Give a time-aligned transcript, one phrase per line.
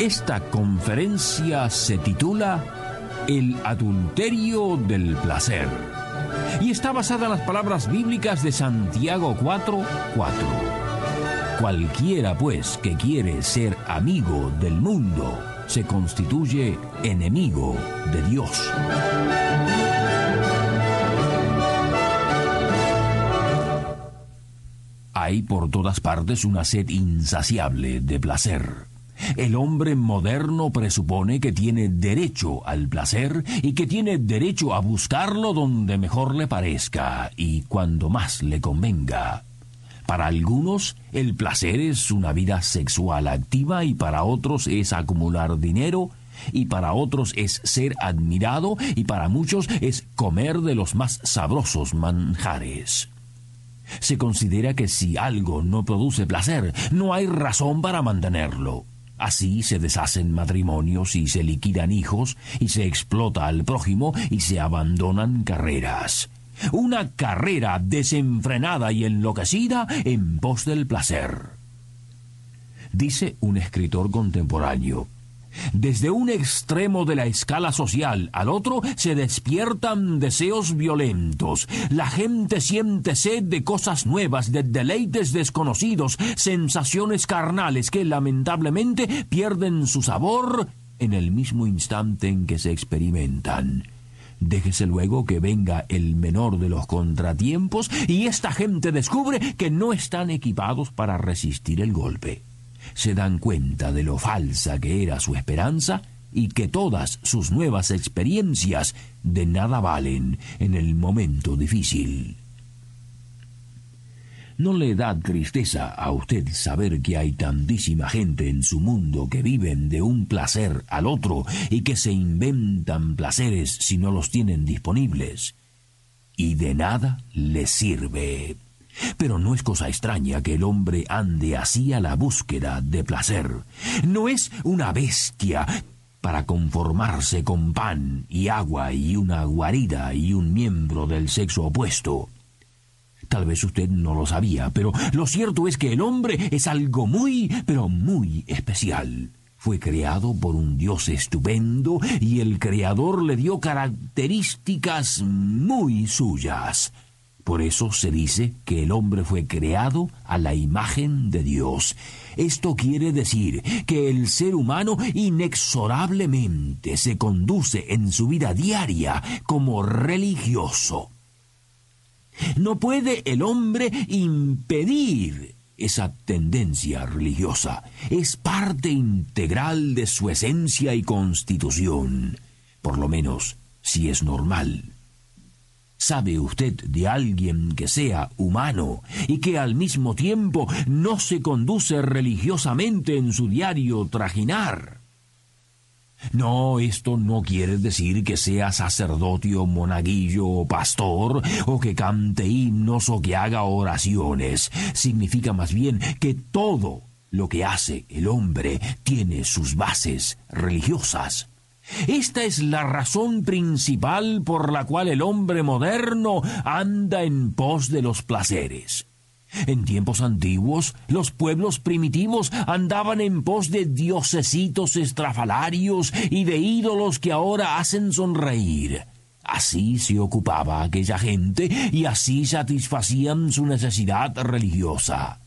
[0.00, 2.64] Esta conferencia se titula
[3.28, 5.68] El adulterio del placer
[6.58, 9.84] y está basada en las palabras bíblicas de Santiago 4:4.
[11.60, 17.76] Cualquiera pues que quiere ser amigo del mundo se constituye enemigo
[18.10, 18.72] de Dios.
[25.12, 28.89] Hay por todas partes una sed insaciable de placer.
[29.36, 35.52] El hombre moderno presupone que tiene derecho al placer y que tiene derecho a buscarlo
[35.52, 39.44] donde mejor le parezca y cuando más le convenga.
[40.06, 46.10] Para algunos, el placer es una vida sexual activa y para otros es acumular dinero
[46.52, 51.94] y para otros es ser admirado y para muchos es comer de los más sabrosos
[51.94, 53.08] manjares.
[53.98, 58.84] Se considera que si algo no produce placer, no hay razón para mantenerlo.
[59.20, 64.58] Así se deshacen matrimonios y se liquidan hijos y se explota al prójimo y se
[64.58, 66.30] abandonan carreras.
[66.72, 71.50] Una carrera desenfrenada y enloquecida en pos del placer.
[72.92, 75.06] Dice un escritor contemporáneo,
[75.72, 81.68] desde un extremo de la escala social al otro se despiertan deseos violentos.
[81.90, 89.86] La gente siente sed de cosas nuevas, de deleites desconocidos, sensaciones carnales que lamentablemente pierden
[89.86, 93.84] su sabor en el mismo instante en que se experimentan.
[94.40, 99.92] Déjese luego que venga el menor de los contratiempos y esta gente descubre que no
[99.92, 102.42] están equipados para resistir el golpe
[102.94, 106.02] se dan cuenta de lo falsa que era su esperanza
[106.32, 112.36] y que todas sus nuevas experiencias de nada valen en el momento difícil.
[114.60, 119.42] ¿No le da tristeza a usted saber que hay tantísima gente en su mundo que
[119.42, 124.66] viven de un placer al otro y que se inventan placeres si no los tienen
[124.66, 125.54] disponibles?
[126.36, 128.58] Y de nada les sirve.
[129.16, 133.50] Pero no es cosa extraña que el hombre ande así a la búsqueda de placer.
[134.06, 135.66] No es una bestia
[136.20, 142.28] para conformarse con pan y agua y una guarida y un miembro del sexo opuesto.
[143.28, 147.06] Tal vez usted no lo sabía, pero lo cierto es que el hombre es algo
[147.06, 149.30] muy, pero muy especial.
[149.56, 156.92] Fue creado por un Dios estupendo y el Creador le dio características muy suyas.
[157.50, 161.96] Por eso se dice que el hombre fue creado a la imagen de Dios.
[162.36, 169.82] Esto quiere decir que el ser humano inexorablemente se conduce en su vida diaria como
[169.82, 171.10] religioso.
[172.54, 177.82] No puede el hombre impedir esa tendencia religiosa.
[178.10, 182.38] Es parte integral de su esencia y constitución,
[182.80, 184.99] por lo menos si es normal.
[186.00, 192.00] ¿Sabe usted de alguien que sea humano y que al mismo tiempo no se conduce
[192.00, 195.02] religiosamente en su diario trajinar?
[196.32, 202.46] No, esto no quiere decir que sea sacerdote o monaguillo o pastor, o que cante
[202.46, 204.72] himnos o que haga oraciones.
[204.94, 211.49] Significa más bien que todo lo que hace el hombre tiene sus bases religiosas.
[212.06, 218.02] Esta es la razón principal por la cual el hombre moderno anda en pos de
[218.02, 219.06] los placeres.
[219.66, 227.18] En tiempos antiguos, los pueblos primitivos andaban en pos de diosesitos estrafalarios y de ídolos
[227.18, 229.04] que ahora hacen sonreír.
[229.42, 235.40] Así se ocupaba aquella gente y así satisfacían su necesidad religiosa.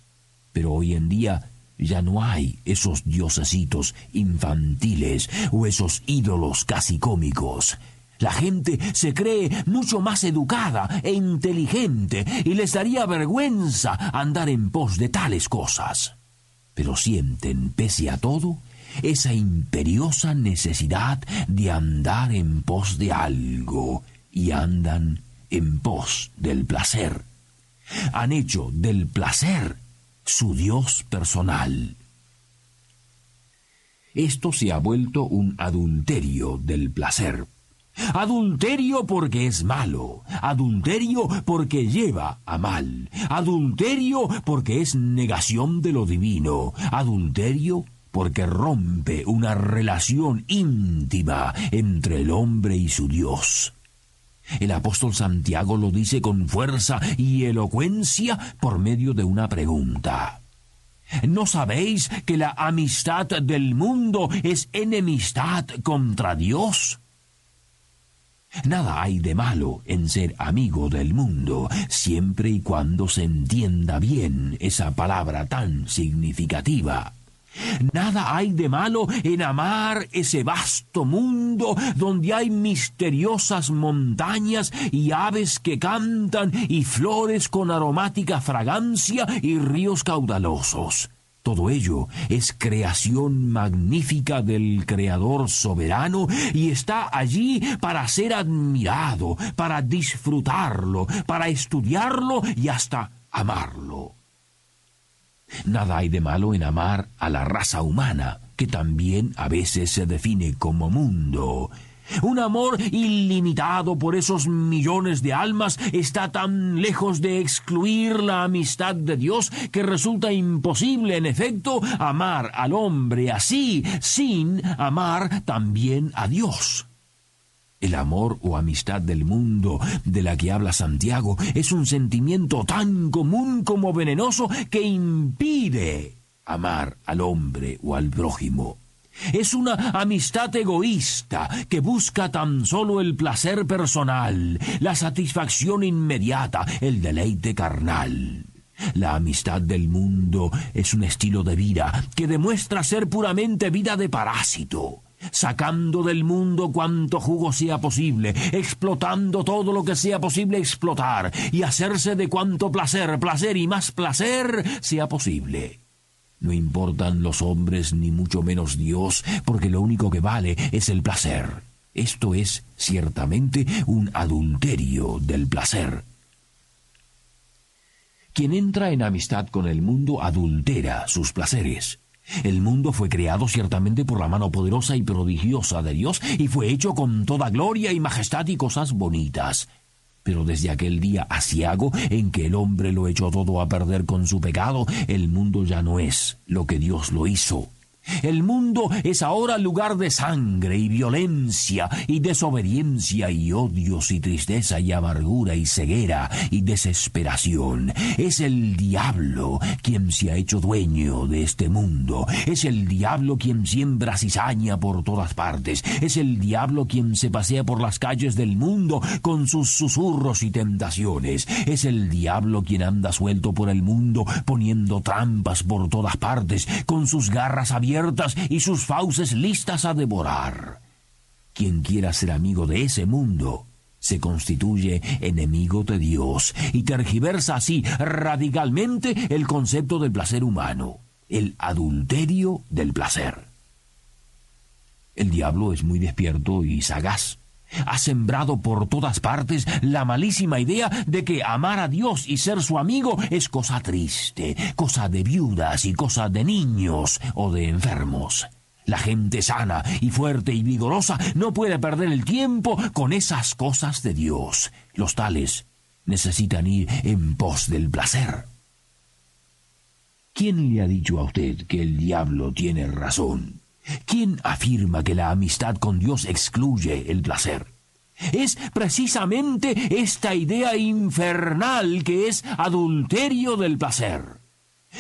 [0.51, 7.77] Pero hoy en día ya no hay esos diosesitos infantiles o esos ídolos casi cómicos.
[8.19, 14.69] La gente se cree mucho más educada e inteligente y les daría vergüenza andar en
[14.69, 16.15] pos de tales cosas.
[16.73, 18.59] Pero sienten, pese a todo,
[19.01, 27.23] esa imperiosa necesidad de andar en pos de algo y andan en pos del placer.
[28.13, 29.82] Han hecho del placer
[30.25, 31.95] su Dios personal.
[34.13, 37.47] Esto se ha vuelto un adulterio del placer.
[38.13, 46.05] Adulterio porque es malo, adulterio porque lleva a mal, adulterio porque es negación de lo
[46.05, 53.73] divino, adulterio porque rompe una relación íntima entre el hombre y su Dios.
[54.60, 60.42] El apóstol Santiago lo dice con fuerza y elocuencia por medio de una pregunta.
[61.28, 67.00] ¿No sabéis que la amistad del mundo es enemistad contra Dios?
[68.66, 74.57] Nada hay de malo en ser amigo del mundo, siempre y cuando se entienda bien
[74.60, 77.13] esa palabra tan significativa.
[77.91, 85.59] Nada hay de malo en amar ese vasto mundo donde hay misteriosas montañas y aves
[85.59, 91.09] que cantan y flores con aromática fragancia y ríos caudalosos.
[91.44, 99.81] Todo ello es creación magnífica del Creador soberano y está allí para ser admirado, para
[99.81, 104.22] disfrutarlo, para estudiarlo y hasta amarlo.
[105.66, 110.06] Nada hay de malo en amar a la raza humana, que también a veces se
[110.06, 111.69] define como mundo.
[112.22, 118.95] Un amor ilimitado por esos millones de almas está tan lejos de excluir la amistad
[118.95, 126.28] de Dios que resulta imposible, en efecto, amar al hombre así sin amar también a
[126.28, 126.88] Dios.
[127.83, 133.12] El amor o amistad del mundo de la que habla Santiago es un sentimiento tan
[133.12, 136.15] común como venenoso que impide
[136.45, 138.77] amar al hombre o al prójimo.
[139.33, 147.01] Es una amistad egoísta que busca tan solo el placer personal, la satisfacción inmediata, el
[147.01, 148.45] deleite carnal.
[148.94, 154.07] La amistad del mundo es un estilo de vida que demuestra ser puramente vida de
[154.07, 161.31] parásito sacando del mundo cuanto jugo sea posible, explotando todo lo que sea posible explotar,
[161.51, 165.79] y hacerse de cuanto placer, placer y más placer sea posible.
[166.39, 171.01] No importan los hombres ni mucho menos Dios, porque lo único que vale es el
[171.01, 171.63] placer.
[171.93, 176.03] Esto es ciertamente un adulterio del placer.
[178.33, 181.99] Quien entra en amistad con el mundo adultera sus placeres.
[182.43, 186.69] El mundo fue creado ciertamente por la mano poderosa y prodigiosa de Dios y fue
[186.69, 189.67] hecho con toda gloria y majestad y cosas bonitas.
[190.23, 194.25] Pero desde aquel día asiago en que el hombre lo echó todo a perder con
[194.25, 197.67] su pecado, el mundo ya no es lo que Dios lo hizo.
[198.21, 204.79] El mundo es ahora lugar de sangre y violencia y desobediencia y odios y tristeza
[204.79, 207.94] y amargura y ceguera y desesperación.
[208.17, 212.25] Es el diablo quien se ha hecho dueño de este mundo.
[212.45, 215.83] Es el diablo quien siembra cizaña por todas partes.
[216.01, 220.51] Es el diablo quien se pasea por las calles del mundo con sus susurros y
[220.51, 221.47] tentaciones.
[221.65, 227.07] Es el diablo quien anda suelto por el mundo poniendo trampas por todas partes con
[227.07, 227.71] sus garras
[228.50, 230.81] y sus fauces listas a devorar.
[231.54, 233.68] Quien quiera ser amigo de ese mundo
[234.00, 241.00] se constituye enemigo de Dios y tergiversa así radicalmente el concepto del placer humano,
[241.30, 243.45] el adulterio del placer.
[245.16, 247.38] El diablo es muy despierto y sagaz.
[247.85, 252.61] Ha sembrado por todas partes la malísima idea de que amar a Dios y ser
[252.61, 258.47] su amigo es cosa triste, cosa de viudas y cosa de niños o de enfermos.
[258.85, 264.03] La gente sana y fuerte y vigorosa no puede perder el tiempo con esas cosas
[264.03, 264.71] de Dios.
[264.94, 265.65] Los tales
[266.06, 268.45] necesitan ir en pos del placer.
[270.33, 273.62] ¿Quién le ha dicho a usted que el diablo tiene razón?
[274.06, 277.73] ¿Quién afirma que la amistad con Dios excluye el placer?
[278.31, 284.44] Es precisamente esta idea infernal que es adulterio del placer.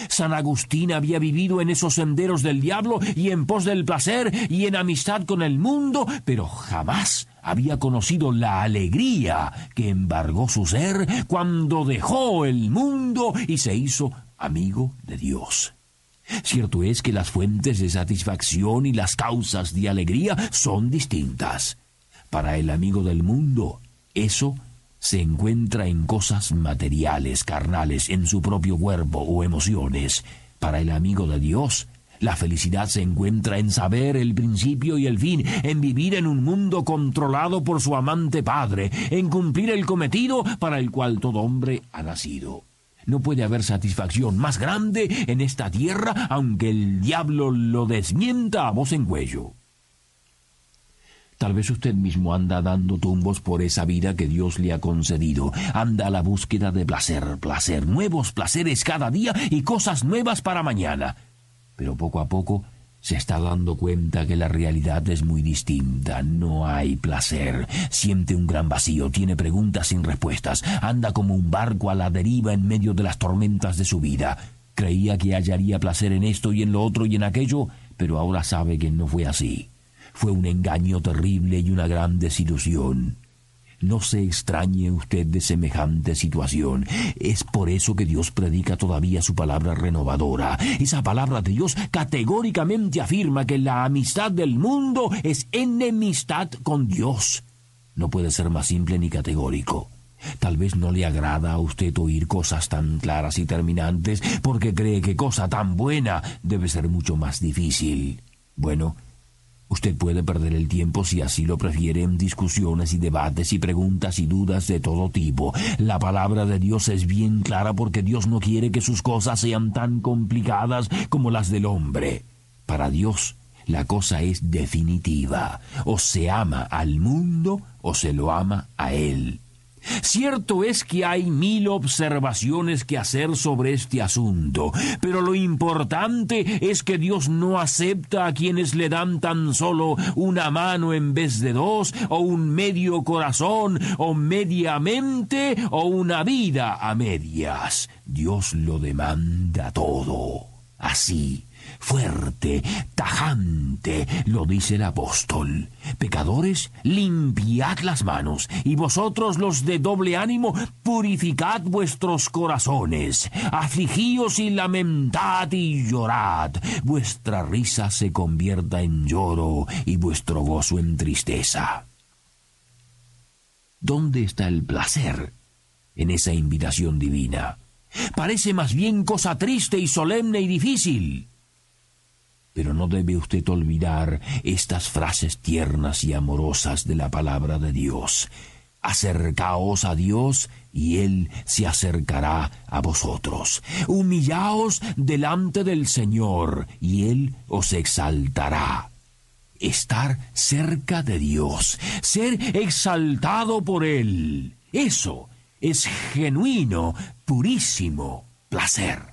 [0.09, 4.65] San Agustín había vivido en esos senderos del diablo y en pos del placer y
[4.65, 11.07] en amistad con el mundo, pero jamás había conocido la alegría que embargó su ser
[11.27, 15.75] cuando dejó el mundo y se hizo amigo de Dios.
[16.43, 21.77] Cierto es que las fuentes de satisfacción y las causas de alegría son distintas.
[22.29, 23.79] Para el amigo del mundo,
[24.13, 24.55] eso
[24.99, 30.23] se encuentra en cosas materiales, carnales, en su propio cuerpo o emociones.
[30.59, 31.87] Para el amigo de Dios,
[32.21, 36.41] la felicidad se encuentra en saber el principio y el fin, en vivir en un
[36.41, 41.81] mundo controlado por su amante Padre, en cumplir el cometido para el cual todo hombre
[41.91, 42.63] ha nacido.
[43.05, 48.71] No puede haber satisfacción más grande en esta tierra, aunque el diablo lo desmienta a
[48.71, 49.53] voz en cuello.
[51.37, 55.51] Tal vez usted mismo anda dando tumbos por esa vida que Dios le ha concedido.
[55.73, 60.63] Anda a la búsqueda de placer, placer, nuevos placeres cada día y cosas nuevas para
[60.63, 61.17] mañana.
[61.75, 62.63] Pero poco a poco
[63.03, 66.23] se está dando cuenta que la realidad es muy distinta.
[66.23, 67.67] No hay placer.
[67.89, 72.53] Siente un gran vacío, tiene preguntas sin respuestas, anda como un barco a la deriva
[72.53, 74.37] en medio de las tormentas de su vida.
[74.73, 77.67] Creía que hallaría placer en esto y en lo otro y en aquello,
[77.97, 79.69] pero ahora sabe que no fue así.
[80.13, 83.17] Fue un engaño terrible y una gran desilusión.
[83.83, 86.85] No se extrañe usted de semejante situación.
[87.19, 90.57] Es por eso que Dios predica todavía su palabra renovadora.
[90.79, 97.43] Esa palabra de Dios categóricamente afirma que la amistad del mundo es enemistad con Dios.
[97.93, 99.89] No puede ser más simple ni categórico.
[100.39, 105.01] Tal vez no le agrada a usted oír cosas tan claras y terminantes porque cree
[105.01, 108.21] que cosa tan buena debe ser mucho más difícil.
[108.55, 108.95] Bueno,
[109.73, 114.19] Usted puede perder el tiempo si así lo prefiere en discusiones y debates y preguntas
[114.19, 115.51] y dudas de todo tipo.
[115.79, 119.73] La palabra de Dios es bien clara porque Dios no quiere que sus cosas sean
[119.73, 122.23] tan complicadas como las del hombre.
[122.67, 125.59] Para Dios, la cosa es definitiva.
[125.85, 129.39] O se ama al mundo o se lo ama a Él.
[130.01, 134.71] Cierto es que hay mil observaciones que hacer sobre este asunto,
[135.01, 140.51] pero lo importante es que Dios no acepta a quienes le dan tan solo una
[140.51, 146.75] mano en vez de dos, o un medio corazón, o media mente, o una vida
[146.75, 147.89] a medias.
[148.05, 150.47] Dios lo demanda todo.
[150.77, 151.45] Así
[151.83, 152.63] fuerte,
[152.95, 155.69] tajante, lo dice el apóstol.
[155.97, 163.29] Pecadores, limpiad las manos, y vosotros los de doble ánimo, purificad vuestros corazones.
[163.51, 166.53] Afligíos y lamentad y llorad.
[166.83, 171.85] Vuestra risa se convierta en lloro y vuestro gozo en tristeza.
[173.81, 175.33] ¿Dónde está el placer
[175.95, 177.57] en esa invitación divina?
[178.15, 181.27] Parece más bien cosa triste y solemne y difícil.
[182.53, 188.29] Pero no debe usted olvidar estas frases tiernas y amorosas de la palabra de Dios.
[188.81, 193.63] Acercaos a Dios y Él se acercará a vosotros.
[193.87, 198.89] Humillaos delante del Señor y Él os exaltará.
[199.59, 204.57] Estar cerca de Dios, ser exaltado por Él.
[204.73, 205.29] Eso
[205.61, 206.93] es genuino,
[207.23, 209.12] purísimo placer.